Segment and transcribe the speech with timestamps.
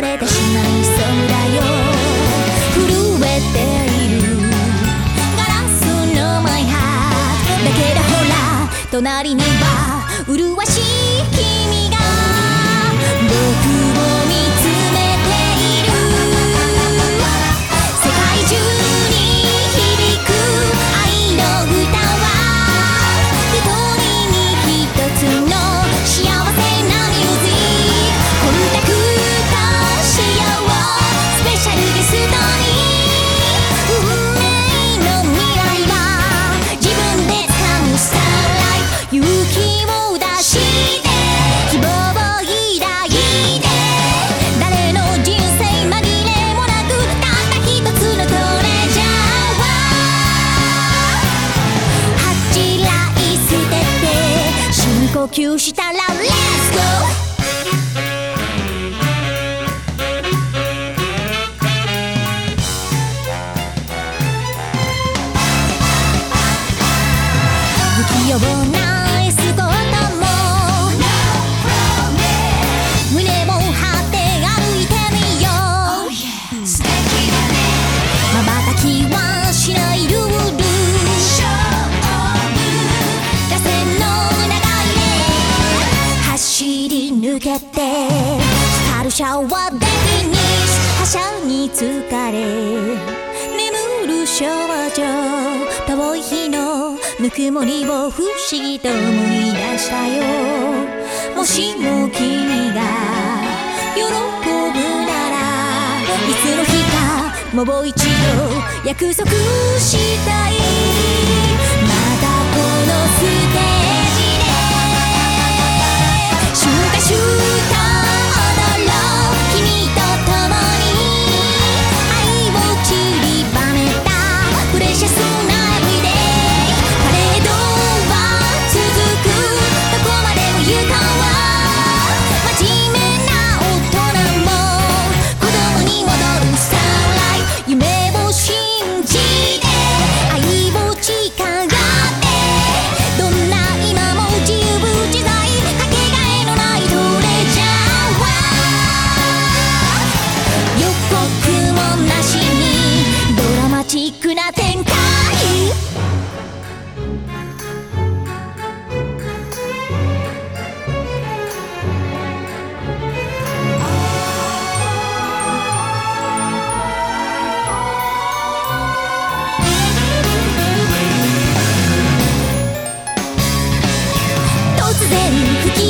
[0.00, 0.94] れてしまいそう
[1.28, 1.62] だよ。
[2.74, 2.80] 震
[3.22, 3.56] えて
[4.04, 4.22] いる。
[5.36, 5.80] ガラス
[6.14, 7.56] のマイハー。
[7.60, 8.34] トだけどほら
[8.90, 9.44] 隣には
[10.26, 10.80] 麗しい
[11.30, 11.75] 君。
[55.36, 57.26] 球したらレッツゴー
[67.98, 68.38] 不器用
[68.80, 68.85] な
[87.46, 87.80] けて
[88.96, 89.86] カルシャワーベビ
[90.30, 90.36] に
[90.98, 92.40] 覇者に疲れ
[93.56, 95.04] 眠る少女
[95.86, 100.24] 遠い日のぬくもりを不思議と思い出したよ。
[101.36, 102.82] もしも君が
[103.94, 104.50] 喜ぶ
[105.06, 105.38] なら
[106.02, 108.10] いつの日かもう一度
[108.84, 109.30] 約束
[109.78, 109.96] し
[110.26, 111.25] たい。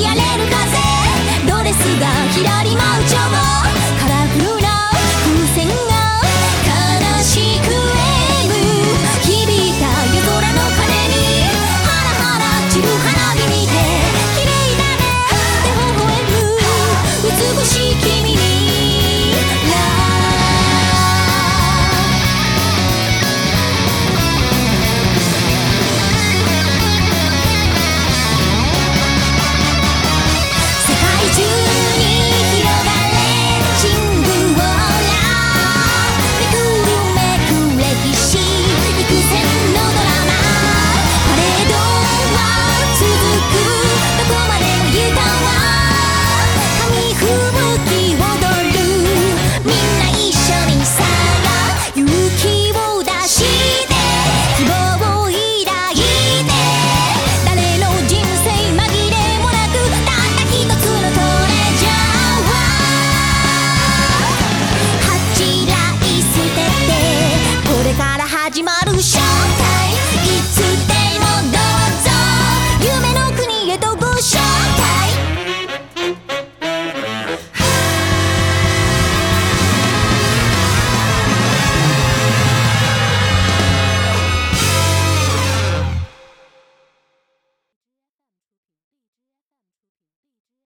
[0.02, 0.65] やれるか